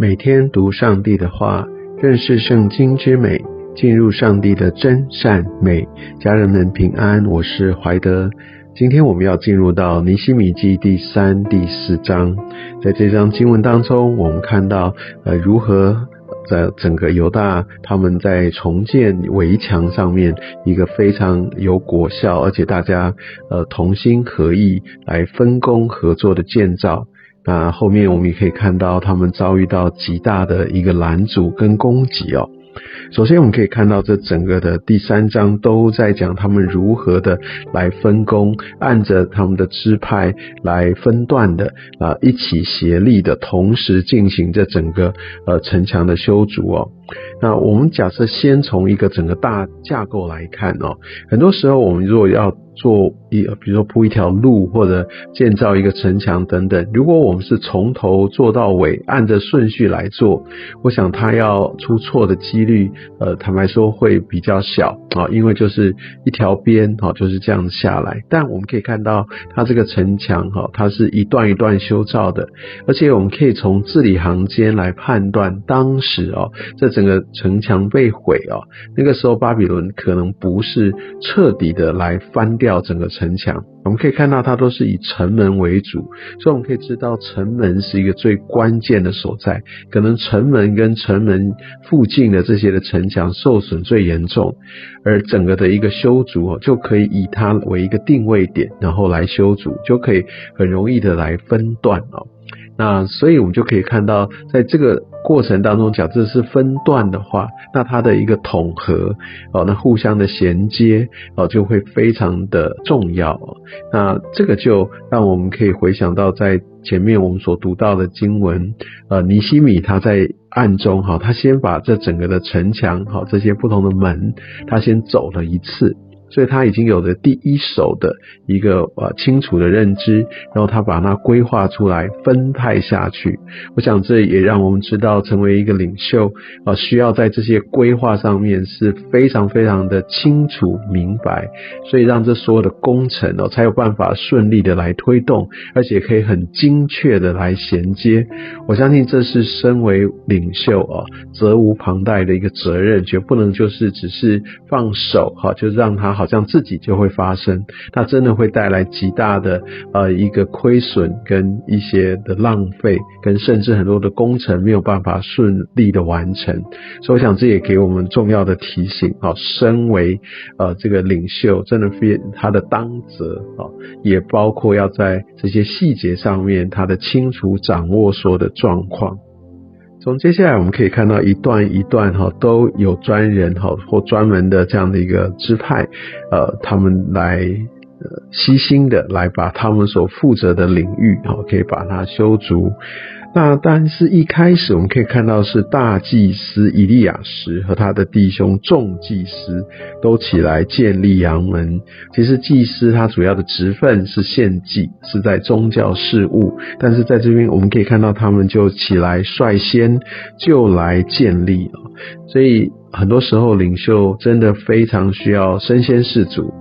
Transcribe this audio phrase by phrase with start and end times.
[0.00, 1.66] 每天读上帝的话，
[2.00, 3.42] 认识圣经之美，
[3.74, 5.88] 进入上帝的真善美。
[6.20, 8.30] 家人们平安，我是怀德。
[8.76, 12.36] 今天我们要进入到尼西米记第三、第四章。
[12.80, 16.06] 在这章经文当中，我们看到呃如何
[16.48, 20.32] 在整个犹大他们在重建围墙上面
[20.64, 23.16] 一个非常有果效，而且大家
[23.50, 27.08] 呃同心合意来分工合作的建造。
[27.48, 32.50] 那后面我们也可以看到，他们遭遇到极大的一个拦阻跟攻击哦。
[33.10, 37.38] 首先，我们可以看到这整个的第三章都在讲他们如何的
[37.72, 45.14] 来分工，按着他们的支派来分段的啊，一起协力的同时进行这整个
[45.46, 46.90] 呃城墙的修筑哦。
[47.40, 50.98] 那我们假设先从一个整个大架构来看哦，
[51.30, 56.86] 很多时候我们如果要做一，比如说铺一条路或者建造一个城墙等等。
[56.94, 60.46] 如果我们是从头做到尾，按着顺序来做，
[60.84, 68.22] 我想它要出错的几率，呃，坦白说会比较小啊，因为就是一条边哈就是这样下来。
[68.30, 72.48] 但我们可以看到，它这个城墙哈，它是一段一段修造的，
[72.86, 78.62] 而且我们可以从字里行间来判断，当时哦，这整个城墙被毁哦，
[78.96, 82.67] 那个时候巴比伦可能不是彻底的来翻掉。
[82.68, 89.62] 掉整个城墙，我们可以看到它都是以城门为主，所以我们可以知道城门是一个最关键的所在。
[89.90, 91.54] 可能城门跟城门
[91.88, 94.54] 附近的这些的城墙受损最严重，
[95.02, 102.26] 而整个的一个修筑，就可以以它为一个定位点，然后来修筑，就可以很容易的来分段哦。
[102.76, 109.16] 那所以我们就可以看到，在这个过程当中，假设是分段的话，那它的一个统合
[109.52, 113.38] 哦，那互相的衔接哦，就会非常的重要。
[113.92, 118.74] 那这个就让我们可以回想到在前面我们所读到的经文，
[119.08, 124.34] 呃，尼西米他在暗中哈，他先把这整个的城墙哈，这些不同的门，
[124.66, 125.96] 他先走了一次。
[126.30, 128.16] 所以他已经有了第一手的
[128.46, 133.38] 一个呃清楚的认知，然后他把它规划出来分派下去。
[133.76, 136.32] 我想这也让我们知道，成为一个领袖
[136.64, 141.48] 啊，需要在这些规划上面是非常非常的清楚明白，
[141.90, 148.26] 所以让这所有的工程哦才有办法顺利的来推动，而且可以很精确的来衔接。
[148.66, 156.17] 我相信这是身为领袖啊责无旁贷的一个责任，绝不能就是只是放手哈，就让他。
[156.18, 159.62] 好像自己就会发生，它真的会带来极大的
[159.94, 166.62] 呃一个亏损跟一些的浪费，跟甚至很多的工程没有办法顺利的完成。
[167.02, 170.20] 所以我想这也给我们重要的提醒啊，身为
[170.58, 173.70] 呃这个领袖，真的非他的当责啊，
[174.02, 179.18] 也包括要在这些细节上面，他的清楚掌握所有的状况。
[180.00, 185.88] 从接下来我们可以看到一段一段哈都有专人哈或专门的这样的一个支派，
[186.30, 192.70] 呃，他们来呃悉心的来把他们所负责的领域哈可以把它修足。
[193.34, 199.64] 那但是一开始我们可以看到是大祭司以利亚什和他的弟兄众祭司
[200.02, 201.80] 都起来建立阳门。
[202.14, 206.58] 其实祭司他主要的职分是献祭，是在宗教事务。
[206.80, 210.00] 但是在这边我们可以看到他们就起来率先
[210.40, 211.70] 就来建立
[212.28, 216.52] 所以很多时候领袖真的非常需要身先士卒，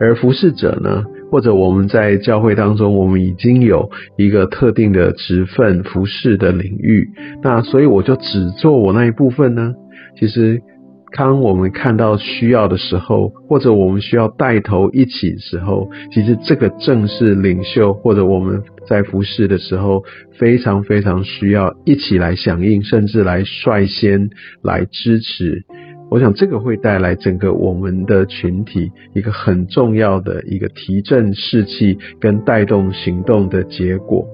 [0.00, 1.02] 而服侍者呢？
[1.34, 7.10] 或者我们在教会当中，我们已经有一个特定的职分、服饰的领域，
[7.42, 9.74] 那所以我就只做我那一部分呢？
[10.16, 10.62] 其实，
[11.18, 20.04] 当我们看到需要的时候，或者我们需要带头一起时候，其实这个正是领袖或者我们在服侍的时候，
[20.38, 24.30] 非常非常需要一起来响应，甚至来率先
[24.62, 25.64] 来支持。
[26.10, 34.26] 我想这个会带来整个我们的群体一个很重要的一个提振士气跟带动行动的结果。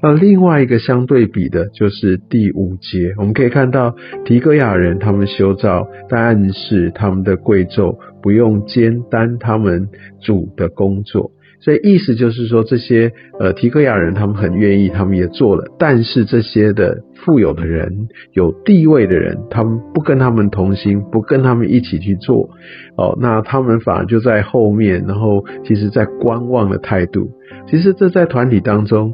[0.00, 9.88] 那另外一个相对比的就是第五节，我们可以看到提戈亚人他们修造，但是他们的贵胄不用兼担他们
[10.20, 11.32] 主的工作。
[11.60, 22.50] 所以意思就是说，这些呃提克亚人他们很愿意，他们也做了，但是这些的富有的人、有地位的人，他们不跟他们同心，不跟他们一起去做，
[22.96, 27.30] 哦，那他们反而就在后面，然后其实在观望的态度。
[27.66, 29.12] 其实这在团体当中，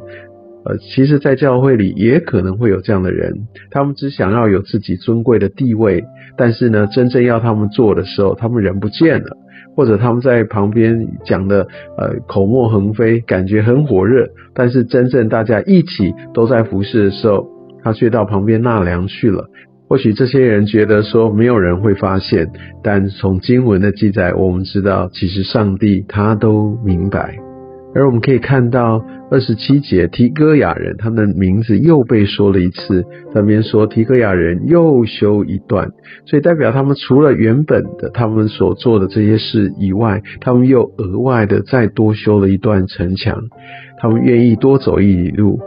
[0.65, 6.03] 呃，其实在教会里也可能会有这样的人，他们只想要有自己尊贵的地位，
[6.37, 9.37] 但是呢，真正要他们做的时候，他们人不见了。
[9.75, 11.67] 或者他们在旁边讲的
[11.97, 17.47] 呃口沫横飞，感觉很火热，但是真正大家一起都在服侍的时候，
[17.83, 19.49] 他却到旁边纳凉去了。
[19.87, 22.49] 或许这些人觉得说没有人会发现，
[22.81, 27.44] 但从经文的记载，我们知道其实上帝他都明白。
[27.95, 33.05] 而我们可以看到二十七节提戈雅人，他们的名字又被说了一次。
[33.33, 35.91] 那边说提戈雅人又修一段，
[36.25, 43.41] 所以代表他们除了原本的他们所做的这些事以外，他们又额外的再多修了一段城墙。
[43.97, 45.61] 他们愿意多走一里路。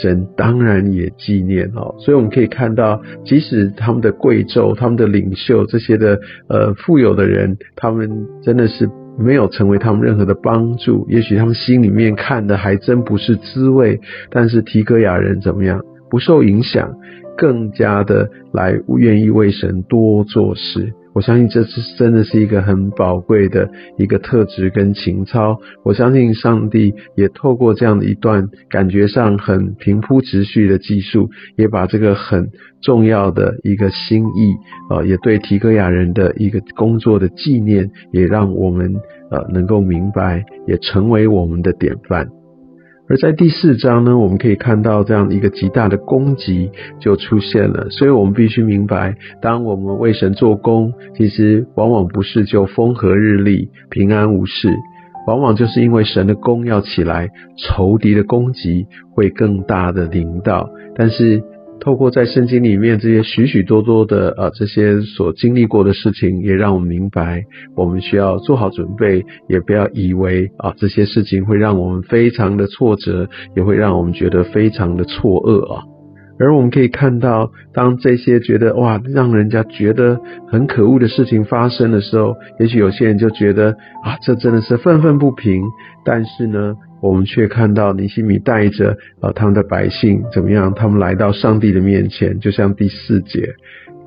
[0.00, 6.18] 神当然也纪念哦，所以我们可以看到，即使他们的贵胄、他们的领袖这些的
[6.48, 8.88] 呃富有的人，他们真的是
[9.18, 11.06] 没有成为他们任何的帮助。
[11.08, 14.00] 也许他们心里面看的还真不是滋味，
[14.30, 15.80] 但是提戈雅人怎么样，
[16.10, 16.94] 不受影响，
[17.36, 20.92] 更加的来愿意为神多做事。
[21.14, 25.58] 我相信这是真的是一个很宝贵的一个特质跟情操。
[25.84, 32.50] 我相信上帝也透过这样的一段感觉上很平铺直叙的技术，也把这个很
[32.80, 34.54] 重要的一个心意，
[34.90, 38.94] 呃，也对提戈亚人的一个工作的纪念，也让我们
[39.30, 42.26] 呃能够明白，也成为我们的典范。
[43.12, 54.70] 而在第四章呢，我们可以看到这样一个极大的攻击就出现了，所以我们必须明白，当我们为神做工，其实往往不是就风和日丽、平安无事，
[55.26, 57.28] 往往就是因为神的功要起来，
[57.58, 61.42] 仇敌的攻击会更大的临到，但是。
[61.82, 67.42] 透过在圣经里面这些许许多多的啊这些所经历过的事情，也让我们明白，
[67.74, 75.82] 我们需要做好准备，也不要以为啊这些事情会让我们非常的挫折，也会让我们觉得非常的错愕啊。
[76.38, 85.62] 而我们可以看到，当这些觉得哇让人家觉得很可恶的事情发生的时候，也许有些人就觉得啊这真的是愤愤不平，
[86.04, 86.74] 但是呢。
[87.02, 90.72] 我们却看到尼西米带着啊他们的百姓怎么样？
[90.72, 93.56] 他们来到上帝的面前，就像第四节。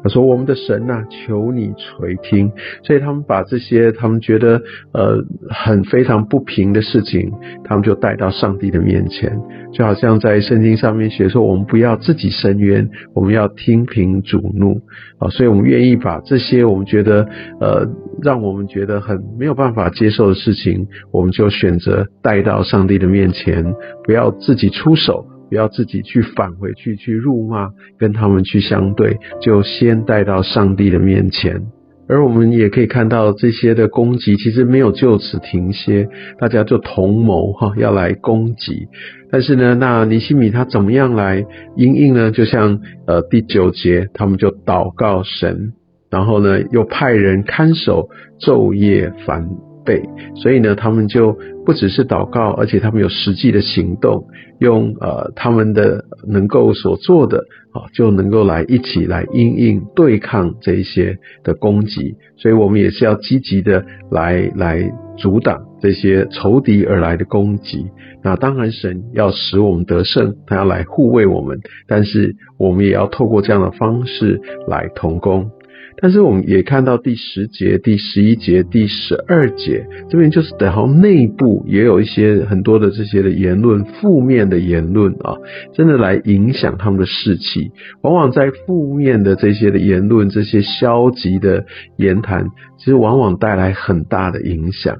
[0.10, 2.52] 说：“我们的神呐，求你垂听。”
[2.84, 4.62] 所以他们把这些他们觉得
[4.94, 7.32] 呃很非常不平的事情，
[7.64, 9.40] 他们就带到上帝的面前，
[9.74, 14.82] 就好像在圣经上面写说：“我们不要自己伸冤，我们要听凭主怒。”
[15.18, 17.28] 啊，所以我们愿意把这些我们觉得
[17.60, 17.88] 呃
[18.22, 23.74] 让我们觉得很没有办法接受的事情，我们就选择带到上帝的面前，
[24.04, 25.26] 不要自己出手。
[25.50, 31.62] 不要自己去返回去去辱骂，跟他们去相对，就先带到上帝的面前。
[32.08, 36.08] 而我们也可以看到这些的攻击，其实没有就此停歇，
[36.38, 38.88] 大家就同谋哈，要来攻击。
[39.32, 41.44] 但是呢，那尼西米他怎么样来
[41.76, 42.30] 应应呢？
[42.30, 45.74] 就像呃第九节，他们就祷告神，
[46.12, 48.10] 然后呢又派人看守，
[48.40, 49.50] 昼夜烦。
[49.86, 50.04] 备，
[50.36, 54.26] 所以呢，他们就不只是祷告，而且他们有实际的行动，
[54.60, 62.16] 用呃他们的能够所做的啊，就能够来一起来应应对抗这一些的攻击。
[62.38, 67.86] 所以我们也是要积极的来来阻挡这些仇敌而来的攻击。
[68.24, 75.52] 那当然，神要使我们得胜，他要来护卫我们，但是我们也要透过这样的方式来同工。
[75.98, 85.38] 但是我们也看到第十节、第十一节、第十二节这边，就是等好内部也有一些很多的这些的言论，负面的言论啊，
[85.74, 87.72] 真的来影响他们的士气。
[88.02, 91.66] 往往在负面的这些的言论、这些消极的
[91.98, 94.98] 言谈，其实往往带来很大的影响。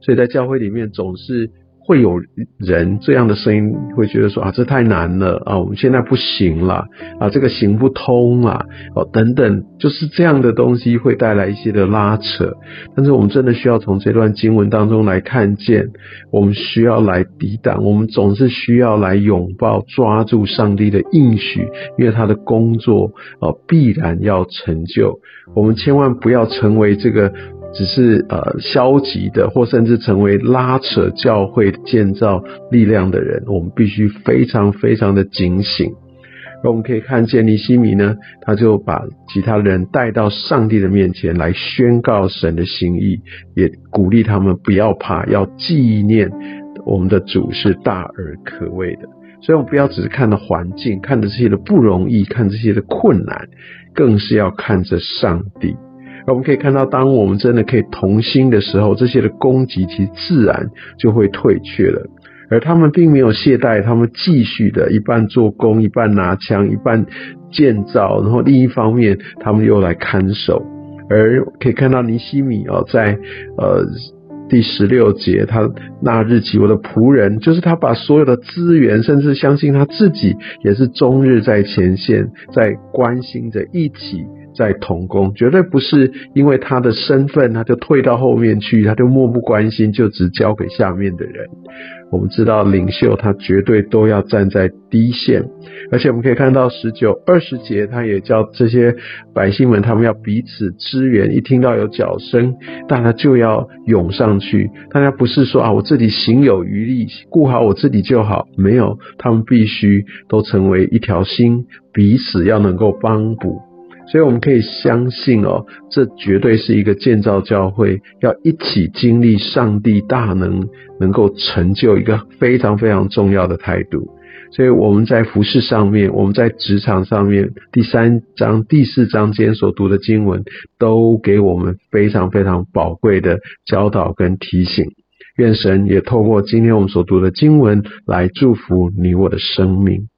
[0.00, 1.50] 所以在教会里面总是。
[1.88, 2.20] 会有
[2.58, 6.84] 人这样的声音会觉得说啊，这太难了啊，我们现在不行了
[7.18, 12.52] 啊，这个行不通啊，哦等等，就是这样的东西会带来一些的拉扯。
[12.94, 15.86] 但是我们真的需要从这段经文当中来看见，
[16.30, 21.66] 我们需要来抵挡，我们总是需要来拥抱、抓住上帝的应许，
[21.96, 25.20] 因为他的工作啊必然要成就。
[25.56, 27.32] 我们千万不要成为这个。
[27.74, 35.92] 只是呃消极的，或甚至成为拉扯教会建造力量的人，我们必须非常非常的警醒。
[36.64, 43.20] 而我们可以看见尼西米呢，他就把其他人带到上帝的面前来宣告神的心意，
[43.54, 46.32] 也鼓励他们不要怕，要纪念
[46.84, 49.02] 我们的主是大而可畏的。
[49.40, 53.46] 所以，我们不要只是看到环境，看着这些的不容易，看这些的困难，
[53.94, 55.76] 更是要看着上帝。
[56.32, 62.06] 我们可以看到，当我们真的可以同心的时候，这些的攻击其实自然就会退却了。
[62.50, 67.04] 而他们并没有懈怠，他们继续的一半做工，一半拿枪，一半
[67.52, 70.64] 建造，然后另一方面，他们又来看守。
[71.10, 73.18] 而可以看到尼西米哦，在
[73.56, 73.84] 呃
[74.48, 75.68] 第十六节，他
[76.02, 84.24] 那日起，我的仆人，就是他把所有的资源，甚至相信他自己也是终日在前线，在关心着一起。
[84.58, 91.46] 在同工，绝对不是因为他的身份，他就退到后面去，他就漠不关心，就只交给下面的人。
[92.10, 95.44] 我们知道领袖他绝对都要站在第一线，
[95.92, 98.96] 而且我们可以看到十九、二十节，他也叫这些
[99.34, 101.36] 百姓们，他们要彼此支援。
[101.36, 102.54] 一听到有脚声，
[102.88, 104.70] 大家就要涌上去。
[104.90, 113.67] 大家不是说啊，我自己行有余力，顾好我自己就好，没有，他们必须都成为一条心，彼此要能够帮补。
[114.10, 124.08] 所以我们可以相信哦，这绝对是一个建造教会要一起经历上帝大能，能够成就一个非常非常重要的态度。
[124.50, 130.42] 所以我们在服饰上面，我们在职场上面，第三章、第四章间所读的经文，
[130.78, 134.86] 都给我们非常非常宝贵的教导跟提醒。
[135.36, 140.08] 愿神也透过今天我们所读的经文来祝福你我的生命。